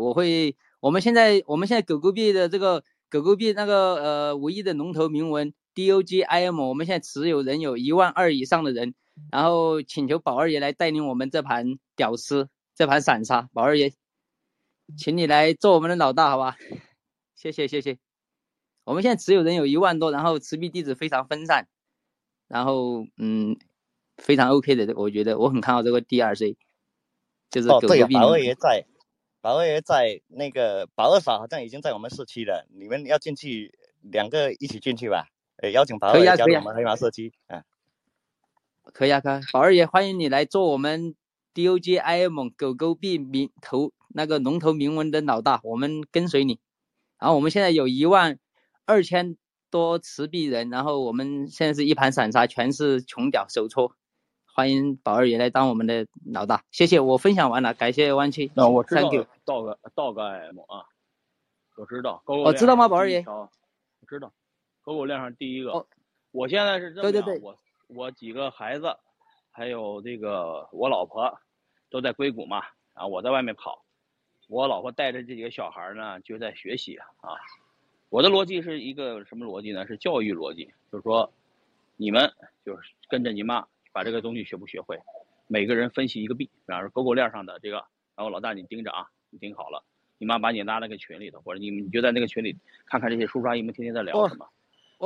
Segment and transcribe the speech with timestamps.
[0.00, 8.94] 我会，我们现在我们现在狗狗币的这个狗狗币那个呃唯一的龙头铭文 DOGIM，我们现在持有人有一万二以上的人，
[9.30, 13.92] 然后请求宝二爷来带领我们这盘屌丝，这盘散沙，宝二爷，
[14.96, 16.56] 请你来做我们的老大，好吧？
[17.36, 17.98] 谢谢谢谢。
[18.84, 21.68] 我们现在持有人有一万多，然后持币地址非常分散，
[22.48, 23.56] 然后嗯，
[24.16, 26.56] 非常 OK 的，我觉得我很看好这个 DRC，
[27.50, 27.94] 就是狗狗币。
[27.94, 28.86] 哦，对，宝二爷在。
[29.40, 35.28] 宝二爷在那个宝二嫂好像已经在我们社区了，你们要进去两个一起进去吧？
[35.56, 37.64] 呃，邀请宝二爷加入我们黑马社区啊。
[38.92, 39.40] 可以啊，可以。
[39.52, 41.14] 宝二爷欢迎你来做我们
[41.54, 46.60] DOGIM 狗狗币名头那个龙头铭文的老大，我们跟随你。
[47.18, 48.38] 然后我们现在有一万
[48.84, 49.36] 二千
[49.70, 53.96] 多持币人，然后我们现在是一盘散沙，全是穷屌手搓。
[54.60, 58.52] 欢迎宝二爷来当我们的老大，谢谢我分享完了，感谢弯曲。
[58.54, 59.10] 那我知道
[59.46, 60.84] 道个道个 M 啊，
[61.78, 62.22] 我知道。
[62.26, 63.24] 我知道吗，宝二爷？
[63.26, 63.48] 我
[64.06, 64.30] 知道，
[64.82, 65.86] 狗狗链上第一个。
[66.30, 68.94] 我现在是这么样，我我几个孩子，
[69.50, 71.40] 还有这个我老婆，
[71.88, 72.60] 都在硅谷嘛，
[72.94, 73.82] 然后我在外面跑，
[74.46, 77.08] 我老婆带着这几个小孩呢，就在学习啊。
[78.10, 79.86] 我的逻辑是一个什么逻辑呢？
[79.86, 81.32] 是教育逻辑，就是说，
[81.96, 82.30] 你们
[82.62, 83.66] 就是跟着你妈。
[83.92, 84.98] 把这个东西学不学会，
[85.46, 87.76] 每个人分析一个币，比方说狗狗链上的这个，
[88.16, 89.82] 然后老大你盯着啊，你盯好了，
[90.18, 94.48] 你妈把你拉那个群里头，或者你你就在那个群里看看这些叔叔阿姨们天天在聊什么，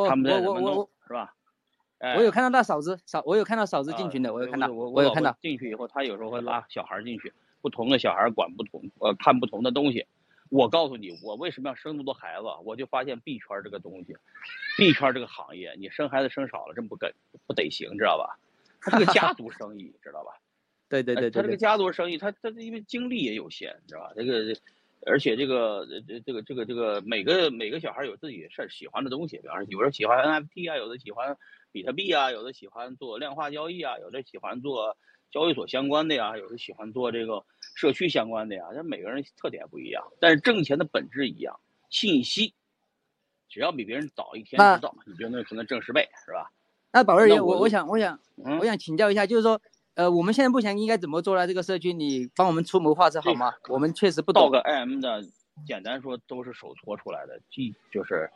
[0.08, 1.34] 他们在怎么弄，是吧？
[2.16, 10.06] 我有看到那嫂子嫂，我有看到嫂子进群的，我有看到，我有看到进去以后，他有时候会拉小孩进去，不同的小孩管不同，呃，看不同的东西。
[10.50, 12.44] 我告诉你，我为什么要生那么多孩子？
[12.64, 14.14] 我就发现币圈这个东西，
[14.76, 17.10] 币圈这个行业，你生孩子生少了真不跟
[17.46, 18.38] 不得行，知道吧？
[18.84, 20.32] 他是个家族生意，知道吧？
[20.88, 24.12] 对对对，他这个家族生意，他他因为精力也有限，知道吧？
[24.14, 24.54] 这个，
[25.06, 31.36] 而且这个这这个这个这个每个每个小孩有自己事喜欢的东西，比方说有人喜欢 NFT 啊，有的喜欢
[31.72, 34.96] 比特币啊，有的喜欢做量化交易啊，有的喜欢做
[35.32, 37.44] 交易所相关的呀，有的喜欢做这个
[37.74, 38.64] 社区相关的呀。
[38.74, 41.58] 这每个人特点不一样，但是挣钱的本质一样。
[41.90, 42.54] 信息
[43.48, 46.50] 只要比别人早一天知道，你就能可能挣十倍，是吧？
[46.94, 49.60] 那宝二爷，我我想我想我想请教一下，就是说，
[49.94, 51.44] 呃，我们现在目前应该怎么做呢？
[51.44, 53.52] 这个社区，你帮我们出谋划策好吗？
[53.68, 54.44] 我们确实不懂。
[54.44, 55.20] 到个 M 的，
[55.66, 58.30] 简单说都是手搓出来的，既就是，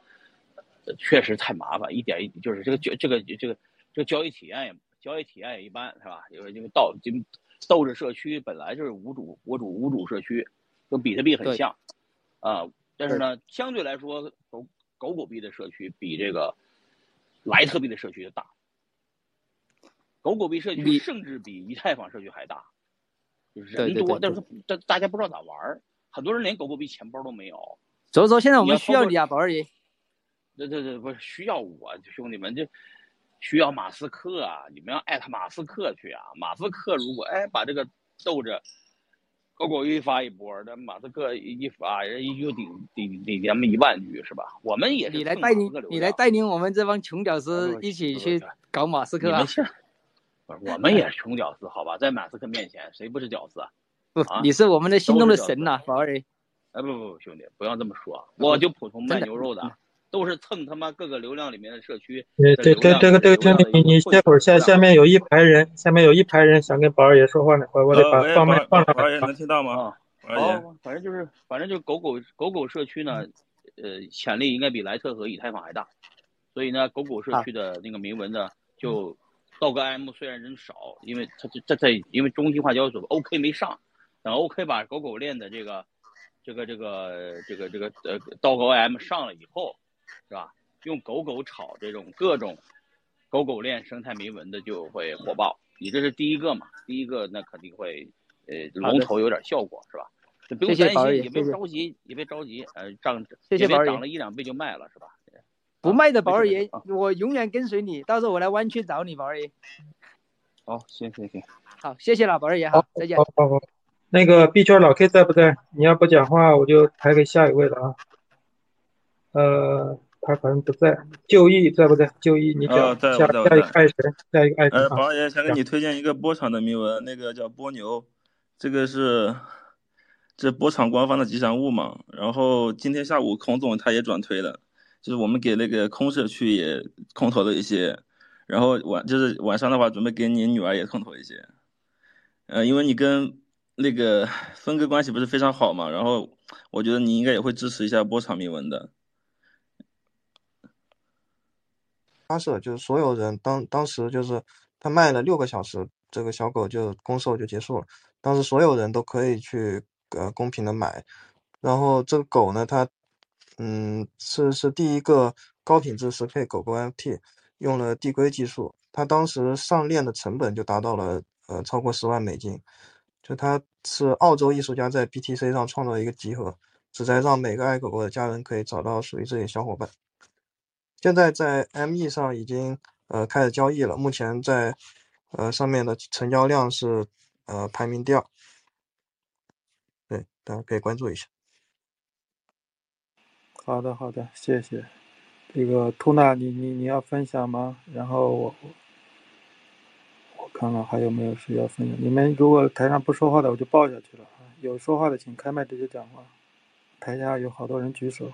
[0.98, 3.56] 确实太麻烦，一点一就是这个交这个这个
[3.94, 6.24] 这个交易体验也交易体验也一般，是吧？
[6.32, 7.12] 因为因为道就
[7.68, 10.44] 斗着社区本来就是无主国主无主社区，
[10.90, 11.76] 跟比特币很像，
[12.40, 14.66] 啊，但是呢，相对来说狗
[14.98, 16.52] 狗狗币的社区比这个。
[17.42, 18.46] 莱特币的社区就大，
[20.22, 22.64] 狗狗币社区甚至比以太坊社区还大，
[23.54, 27.78] 就是人多，但是大大家不知道咋玩很多人连狗狗币钱包都没有。
[28.12, 29.66] 所以说现在我们需要你啊，宝二爷。
[30.56, 32.66] 对对对，不是需要我，兄弟们就
[33.40, 34.64] 需要马斯克啊！
[34.72, 36.22] 你们要艾特马斯克去啊！
[36.36, 37.88] 马斯克如果哎把这个
[38.24, 38.62] 逗着。
[39.58, 44.44] 狗狗一发一波，那马斯克一发，人一就顶顶顶咱们一万句是吧？
[44.62, 45.16] 我们也是。
[45.16, 49.40] 你来带领，你来带领我们这帮穷屌丝一起去搞马斯克啊！
[49.40, 49.66] 不是，
[50.46, 51.98] 我们也是穷屌丝，好吧？
[51.98, 53.68] 在马斯克面前，谁不是屌丝啊？
[54.12, 56.16] 不，你是我们的心中的神呐，宝儿。
[56.70, 59.76] 哎，不不不，兄弟，不要这么说，我就普通卖牛肉的。
[60.10, 62.26] 都是蹭他妈各个流量里面的社区。
[62.36, 68.94] 对对对，这个这个兄弟，你你歇会儿，下下面有一排人，下面有一排人想跟宝二爷说话呢，我我得把放麦放上。
[68.94, 69.94] 宝二爷能听到吗？
[70.22, 73.26] 好，反正就是，反正就是狗狗狗狗社区呢，
[73.82, 75.86] 呃，潜力应该比莱特和以太坊还大，
[76.54, 78.48] 所以呢，狗狗社区的那个铭文呢，
[78.78, 79.16] 就
[79.60, 83.78] 道格 M 虽然人少，因为它在在因为中心化交易所 OK 没上，
[84.22, 85.84] 等 OK 把狗狗链的这个
[86.44, 89.76] 这个这个这个这个呃道格 M 上了以后。
[90.28, 90.52] 是吧？
[90.84, 92.56] 用狗狗炒这种各种
[93.28, 95.58] 狗狗链生态铭文的就会火爆。
[95.80, 96.66] 你这是第一个嘛？
[96.86, 98.08] 第一个那肯定会
[98.46, 100.10] 呃龙头有点效果，是吧？
[100.56, 102.64] 不用担心，也别着急，也别着急。
[102.74, 105.08] 呃，涨也别涨了一两倍就卖了，是吧？
[105.80, 108.02] 不卖的宝二爷，我永远跟随你。
[108.02, 109.50] 到时候我来湾区找你，宝二爷。
[110.64, 111.42] 好，行行行。
[111.62, 112.68] 好，谢谢了，宝二爷。
[112.68, 113.16] 好，再见。
[113.16, 113.60] 好好好。
[114.10, 115.56] 那个币圈老 K 在不在？
[115.70, 117.94] 你要不讲话，我就排给下一位了啊。
[119.32, 120.00] 呃。
[120.20, 120.98] 他可能不在，
[121.28, 122.12] 就义在不在？
[122.20, 123.94] 就义，你讲下下一个爱神，
[124.30, 124.78] 下一个爱神。
[124.78, 128.04] 呃，宝爷想给你推荐一个波场的铭文，那个叫波牛，
[128.58, 129.34] 这个是
[130.36, 132.00] 这波场官方的吉祥物嘛。
[132.08, 134.60] 然后今天下午孔总他也转推了，
[135.00, 136.82] 就是我们给那个空社区也
[137.14, 137.98] 空投了一些，
[138.48, 141.36] 然后晚就是晚上的话准备给你女儿也空投一些。
[142.48, 143.38] 呃，因为你跟
[143.76, 146.36] 那个峰哥关系不是非常好嘛，然后
[146.72, 148.90] 我觉得你应该也会支持一下波场铭文的。
[152.28, 154.40] 发射就是所有人当当时就是
[154.78, 157.86] 他卖了六个小时，这个小狗就公售就结束了。
[158.20, 161.02] 当时所有人都可以去呃公平的买，
[161.60, 162.86] 然后这个狗呢，它
[163.56, 165.34] 嗯是是第一个
[165.64, 167.18] 高品质十 K 狗狗 FT，
[167.58, 172.60] 用了递归技术，它当时上链的成本就达到了呃超过十万美金，
[173.22, 176.54] 就它是澳洲艺术家在 BTC 上创造一个集合，
[176.92, 179.88] 旨在让每个爱狗狗的家人可以找到属于自己的小伙伴。
[181.00, 184.74] 现在在 ME 上已经呃开始交易了，目前在
[185.30, 187.06] 呃上面的成交量是
[187.46, 188.24] 呃排名第二，
[190.08, 191.26] 对，大家可以关注一下。
[193.64, 194.84] 好的，好的，谢谢。
[195.54, 197.78] 这个兔娜，你你你要分享吗？
[197.94, 198.54] 然后我
[200.36, 201.96] 我看看还有没有谁要分享。
[202.00, 204.50] 你们如果台上不说话的，我就报下去了啊。
[204.60, 206.24] 有说话的请开麦直接讲话。
[206.98, 208.32] 台下有好多人举手。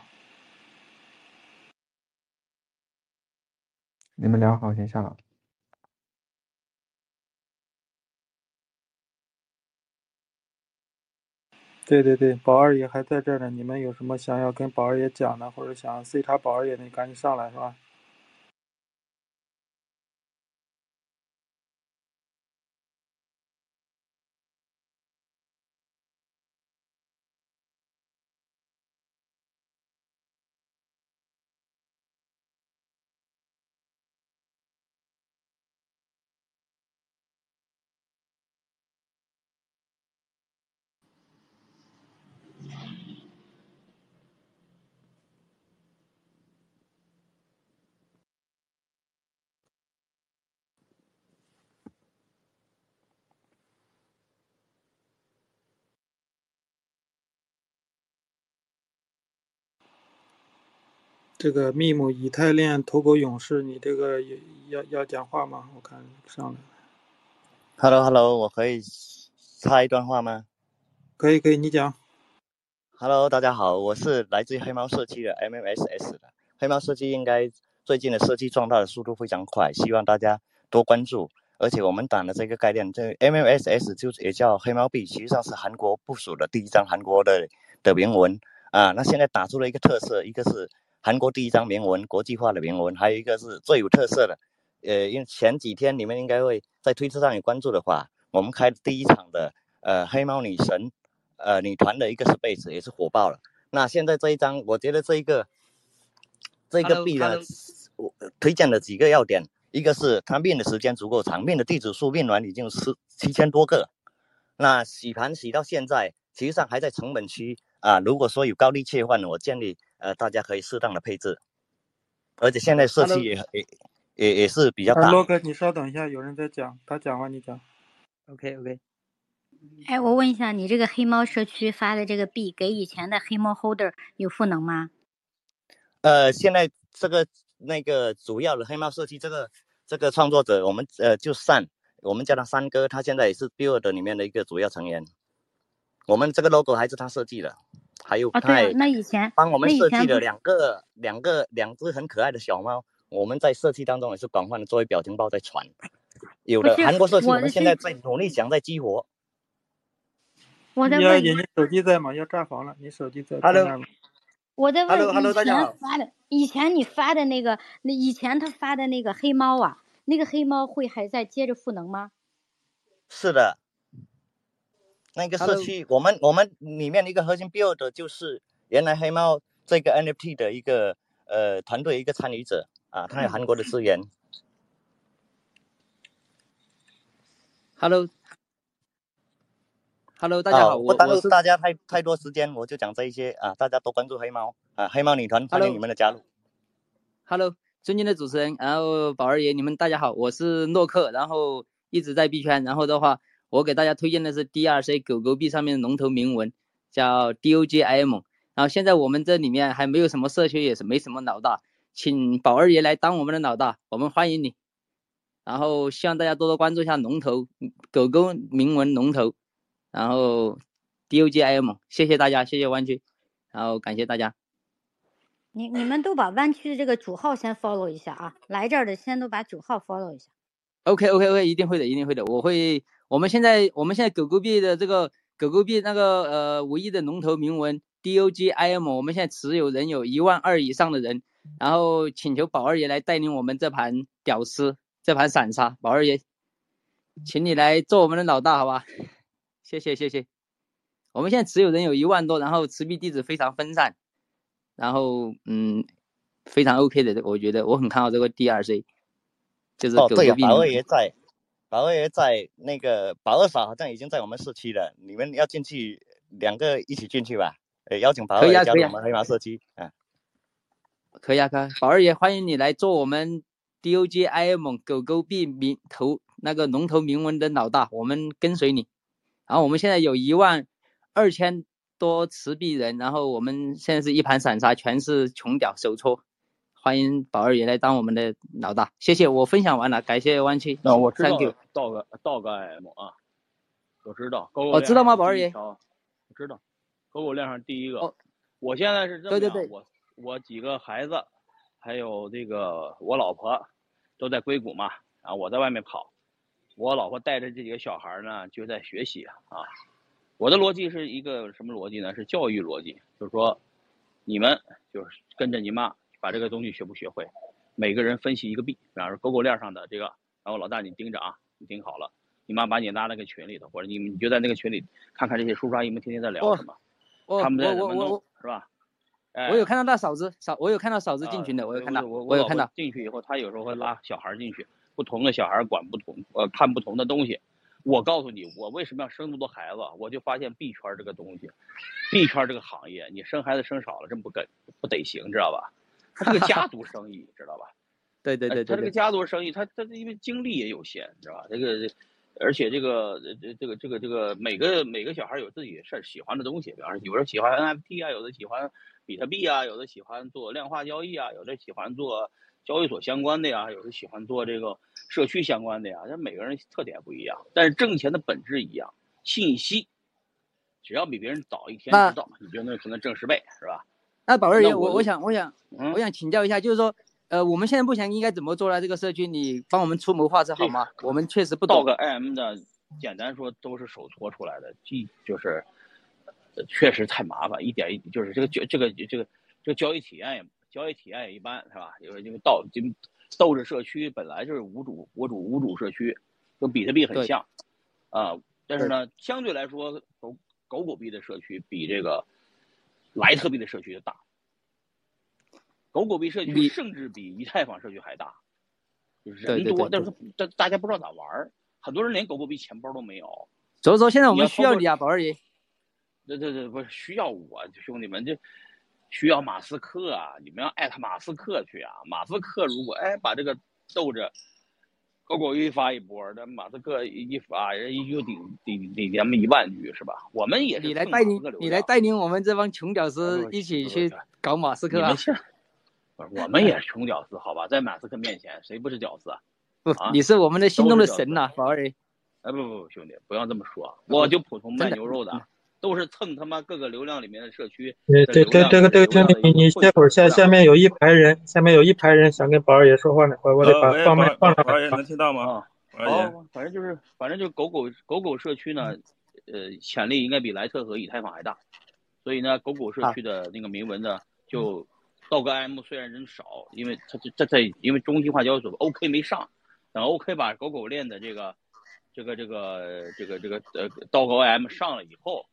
[4.17, 5.17] 你们聊好，先下了。
[11.87, 13.51] 对对对，宝二爷还在这呢。
[13.51, 17.75] 你们有什么想要跟宝二爷讲的，或者想 C 查宝二爷的，你赶紧上来，是吧？
[61.45, 64.19] 这个密姆以太链投狗勇士，你这个
[64.71, 65.69] 要要讲话吗？
[65.77, 66.59] 我看上来。
[67.77, 68.81] Hello Hello，我可以
[69.61, 70.47] 插一段话吗？
[71.19, 71.93] 可以可以，你讲。
[72.97, 76.21] Hello，大家好，我是来自于黑猫社区的 MMSS 的。
[76.59, 77.51] 黑猫社区应该
[77.85, 80.41] 最近的社区壮大的速度非常快，希望大家
[80.71, 81.29] 多关注。
[81.59, 87.47] 而且我们党的这个概念，这 MMSS 就也叫黑猫币，实际上是韩国部署的第一张韩国的
[87.83, 88.41] 的铭文
[88.71, 88.93] 啊。
[88.93, 90.71] 那现在打出了一个特色，一个是。
[91.07, 94.39] 韩国第一张铭文，国际化的铭文，还有一个是最有特色的，
[94.81, 100.91] 呃，因为前几天你们应该会在推特上有关注的话，我们开第一场的呃黑猫女神，
[101.37, 103.39] 呃女团的一个 space 也是火爆了。
[103.69, 105.47] 那现在这一张，我觉得这一个
[106.71, 107.37] 这个币呢，
[107.97, 109.43] 我推荐的几个要点，
[109.73, 113.91] 一个是它命的时间足够长，命的地址数命完已经是七千多个，
[114.57, 117.99] 那洗盘洗到现在，其实际上还在成本区啊。
[117.99, 119.77] 如果说有高低切换，我建议。
[120.05, 121.41] 呃，大家可以适当的配置，
[122.37, 123.67] 而且现在社区也也
[124.17, 125.11] 也也是比较大。
[125.11, 127.59] 洛哥，你稍等一下，有人在讲，他讲完你讲。
[128.27, 128.79] OK OK。
[129.87, 134.91] 哎，我问一下，你这个黑猫社区发的这个币，给以前的黑猫 Holder 有赋能吗？
[136.03, 137.27] 呃，现在这个
[137.57, 139.51] 那个主要的黑猫社区这个
[139.87, 141.67] 这个创作者，我们呃就善，
[142.03, 145.03] 我们叫他三哥，他现在也是 Build 里面的一个主要成员。
[146.07, 147.57] 我们这个 logo 还是他设计的。
[148.07, 155.67] 还有，对，那以前帮我们设计的两个、两个、两只很可爱的小猫，我们在设计当中也是广泛的作为表情包在传。
[156.43, 159.07] 有的韩国设计，我们现在在努力想在激活。
[160.75, 162.15] 我在问，你手机在吗？
[162.15, 163.81] 要炸房了，你手机在？Hello，
[164.55, 165.73] 我在问，Hello，Hello，大家好。
[165.81, 172.11] 发的以前你发的那个，那以前他发的那个黑猫啊，那个黑猫会还在接着赋能吗？
[173.09, 173.57] 是的。
[175.17, 184.01] 那个社区，我们我们里面的一个核心 build 就是原来黑猫这个 NFT 的一个呃团队一个参与者啊，他有韩国的资源。
[187.77, 188.11] Hello，Hello，
[190.43, 196.21] 大家好，不耽误大家太太多时间，我就讲这一些啊，大家多关注黑猫啊，黑猫女团欢迎你们的加入。
[197.25, 197.55] Hello，
[197.85, 203.21] 尊敬的主持人，然后宝二爷，你们大家好，我是诺克，然后一直在币圈，然后的话。
[203.51, 206.53] 我给大家推荐的是 DRC 狗狗币上面的龙头铭文，
[206.91, 208.23] 叫 DOGIM。
[208.55, 211.61] 然后现在我们这里面还没有什么社区，也是没什么老大，
[211.93, 214.55] 请宝二爷来当我们的老大，我们欢迎你。
[215.45, 217.49] 然后希望大家多多关注一下龙头
[217.91, 219.35] 狗狗铭文龙头，
[219.91, 220.59] 然后
[221.09, 221.79] DOGIM。
[221.89, 223.03] 谢谢大家，谢谢弯曲，
[223.51, 224.35] 然后感谢大家。
[225.51, 230.31] 你你们都把弯曲的这个主号先 follow 一下啊，来这儿的先都把主号 follow 一下。
[230.85, 232.85] OK OK OK，一定会的，一定会的，我会。
[233.15, 241.23] 我们现在，我们现在狗狗币的这个狗狗币那个呃唯一的龙头铭文 DOGIM，我们现在持有人有一万二以上的人，
[241.61, 246.23] 然后请求宝二爷来带领我们这盘屌丝，这盘散沙，宝二爷，
[247.25, 248.85] 请你来做我们的老大，好吧？
[249.63, 250.27] 谢谢谢谢。
[251.13, 253.95] 我们现在持有人有一万多，然后持币地址非常分散，
[254.75, 255.87] 然后嗯，
[256.47, 258.83] 非常 OK 的，我觉得我很看好这个 DRC，
[259.79, 261.15] 就是狗狗币宝二爷在，
[261.75, 267.57] 宝二爷在那个宝二嫂好像已经在我们社区了，你们要进去，两个一起进去吧。
[267.87, 269.91] 呃，邀请宝二爷加入我们黑马社区啊。
[271.21, 273.43] 可以啊，可以啊宝二爷欢迎你来做我们
[273.83, 278.87] DOGIM 狗狗币名头那个龙头铭文的老大，我们跟随你。
[279.49, 280.69] 然后我们现在有一万
[281.13, 281.65] 二千
[281.99, 286.21] 多持币人，然后我们现在是一盘散沙，全是穷屌手搓。
[286.81, 293.13] 欢迎宝二爷来当我们的老大，谢谢，我分享完了，感谢弯曲那我知道，Thank 到个到个 IM 啊，
[294.05, 294.49] 我知道。
[294.55, 295.77] 狗狗哦知道吗宝二爷我
[296.35, 296.59] 知道，
[297.11, 297.99] 狗狗链上第一个。
[297.99, 298.15] 哦
[298.61, 301.23] 我现在是这么样，对对对我我几个孩子，
[301.79, 303.63] 还有这个我老婆，
[304.17, 304.89] 都在硅谷嘛，
[305.21, 306.11] 然后我在外面跑，
[306.77, 309.35] 我老婆带着这几个小孩呢，就在学习啊。
[310.39, 312.15] 我的逻辑是一个什么逻辑呢？
[312.15, 313.61] 是教育逻辑，就是说，
[314.25, 314.59] 你们
[314.91, 317.29] 就是跟着你妈把这个东西学不学会，
[317.75, 320.05] 每个人分析一个币，比方说狗狗链上的这个，
[320.43, 322.13] 然后老大你盯着啊，你盯好了，
[322.45, 326.77] 你妈把你拉那个群里头，或者你们你就在那个群里看看这些叔叔阿姨们天天在聊哦什么，
[327.27, 328.69] 我他们在怎么弄是吧？
[329.33, 332.71] 哎我有看到大嫂子嫂，我有看到嫂子进群的，啊我有看到，我有看到。
[332.77, 337.41] 进去以后，他有时候会拉小孩进去，不同的小孩管不同，呃，看不同的东西。
[337.83, 339.81] 我告诉你，我为什么要生那么多孩子？
[339.99, 341.51] 我就发现币圈这个东西，
[342.11, 344.47] 币圈这个行业，你生孩子生少了，真不跟
[344.81, 345.73] 不得行，知道吧？
[346.15, 347.67] 它是个家族生意，知道吧？
[348.25, 351.47] 对对对他这个家族生意，他他因为精力也有限，知道吧？
[351.51, 351.87] 这个，
[352.41, 358.71] 而且这个这这个这个这个每个每个小孩有自己事喜欢的东西，比方说有人喜欢 NFT 啊，有的喜欢
[359.05, 362.31] 比特币啊，有的喜欢做量化交易啊，有的喜欢做
[362.65, 364.79] 交易所相关的呀，有的喜欢做这个
[365.11, 369.87] 社区相关的呀，这每个人特点不一样，但是挣钱的本质一样，信息
[370.83, 373.85] 只要比别人早一天知道，你就能可能挣十倍，是吧？
[374.27, 376.95] 那宝二爷，我我我想我想嗯我想请教一下，就是说，
[377.29, 378.81] 呃，我们现在目前应该怎么做呢？
[378.81, 380.87] 这个社区，你帮我们出谋划策好吗？
[381.03, 381.79] 我们确实不懂。
[381.79, 382.57] 到个 IM 的，
[383.01, 385.65] 简单说都是手搓出来的，即就是，
[386.55, 389.27] 呃确实太麻烦，一点一就是这个这这个这个
[389.63, 391.95] 这个交易体验也交易体验也一般，是吧？
[392.01, 392.83] 因为因为道就
[393.39, 396.17] 斗着社区本来就是无主无主无主社区，
[396.61, 397.45] 跟比特币很像，
[398.11, 400.37] 啊，但是呢，相对来说狗
[400.69, 402.25] 狗狗币的社区比这个
[403.15, 404.15] 莱特币的社区就大，
[405.95, 408.35] 狗狗币社区甚至比以太坊社区还大，
[409.25, 413.49] 就是人多，但是大大家不知道咋玩儿，很多人连狗狗币钱包都没有。
[413.81, 415.37] 所以说现在我们需要你啊，宝二爷。
[416.27, 418.37] 对对对，不是需要我兄弟们，这
[419.11, 420.33] 需要马斯克啊！
[420.43, 421.93] 你们要艾特马斯克去啊！
[422.07, 423.57] 马斯克如果哎把这个
[423.95, 424.33] 逗着
[425.23, 430.15] 狗狗一发一波，那马斯克一一发，人一就顶顶顶咱们一万句是吧？
[430.33, 434.11] 我们也是你来带领你来带领我们这帮穷屌丝一起去
[434.41, 435.41] 搞马斯克啊你们！
[436.17, 437.67] 现不是我们也是穷屌丝好吧？
[437.69, 439.39] 在马斯克面前谁不是屌丝啊？
[439.83, 441.95] 不啊，你是我们的心中的神呐，宝二爷。
[442.43, 445.33] 哎不不不，兄弟不要这么说，啊我就普通卖牛肉的，
[445.81, 454.89] 都是蹭他妈各个流量里面的社区对对对，的流量这个这个兄弟，你你歇会儿，下下面有一排人，下面有一排人想跟宝二爷说话呢，我我得把放麦宝放上来宝二爷。
[454.91, 455.43] 能听到吗？
[455.43, 455.69] 啊。
[456.53, 458.97] 反正就是，反正就是狗狗狗狗社区呢，
[459.47, 461.57] 呃，潜力应该比莱特和以太坊还大，
[462.25, 464.19] 所以呢，狗狗社区的那个铭文呢，
[464.49, 464.87] 就
[465.31, 469.49] 道格 M 虽然人少，因为它这这在因为中心化交易所 OK 没上，
[469.93, 471.55] 等 OK 把狗狗链的这个
[472.13, 475.47] 这个这个这个这个呃道格 M 上了以后，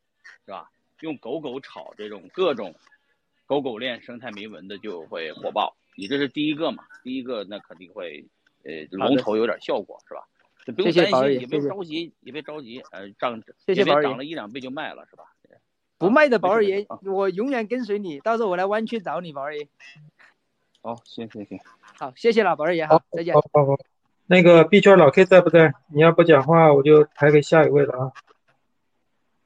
[0.45, 0.69] 是吧？
[1.01, 2.75] 用狗狗炒这种各种
[3.47, 6.83] 狗狗链生态铭文的就会火爆，你这是第一个嘛？
[7.03, 8.23] 第一个那肯定会
[8.63, 10.27] 呃龙头有点效果，是吧？
[10.63, 15.23] 就不用担心，也别着急，也别着急，呃，涨谢谢宝二爷也别涨了一两倍就卖了，是吧？
[16.01, 19.67] 不卖的宝二爷我永远跟随你，到时候我来湾区找你，宝二爷。
[20.81, 21.59] 好，行行行，
[21.99, 23.41] 好，谢谢了，宝二爷，好好，再见好。
[23.53, 23.77] 好好，
[24.25, 25.75] 那个币圈老 K 在不在？
[25.93, 28.11] 你要不讲话，我就排给下一位了啊。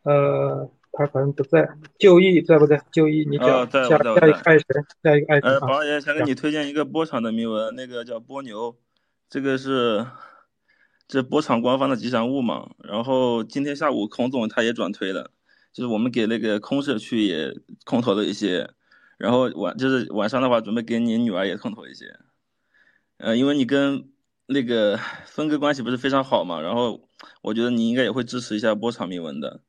[0.03, 1.67] 呃，他可能不在。
[1.99, 2.81] 就义在不在？
[2.89, 4.65] 就义，你哦讲下在我在在下一个爱谁？
[5.03, 5.77] 下一个爱谁呃，啊宝？
[5.79, 8.77] 二爷想给你推荐一个波场的铭文，那个叫波牛，
[9.29, 10.07] 这个是
[11.05, 12.69] 这波场官方的吉祥物嘛。
[12.77, 15.31] 然后今天下午孔总他也转推了，
[15.75, 17.53] 就是我们给那个空社区也
[17.83, 18.69] 空投了一些，
[19.17, 22.17] 然后晚就是晚上的话准备给你女儿也空投一些。
[23.17, 24.07] 呃，因为你跟
[24.45, 27.09] 那个峰哥关系不是非常好嘛，然后
[27.41, 29.59] 我觉得你应该也会支持一下波场铭文的。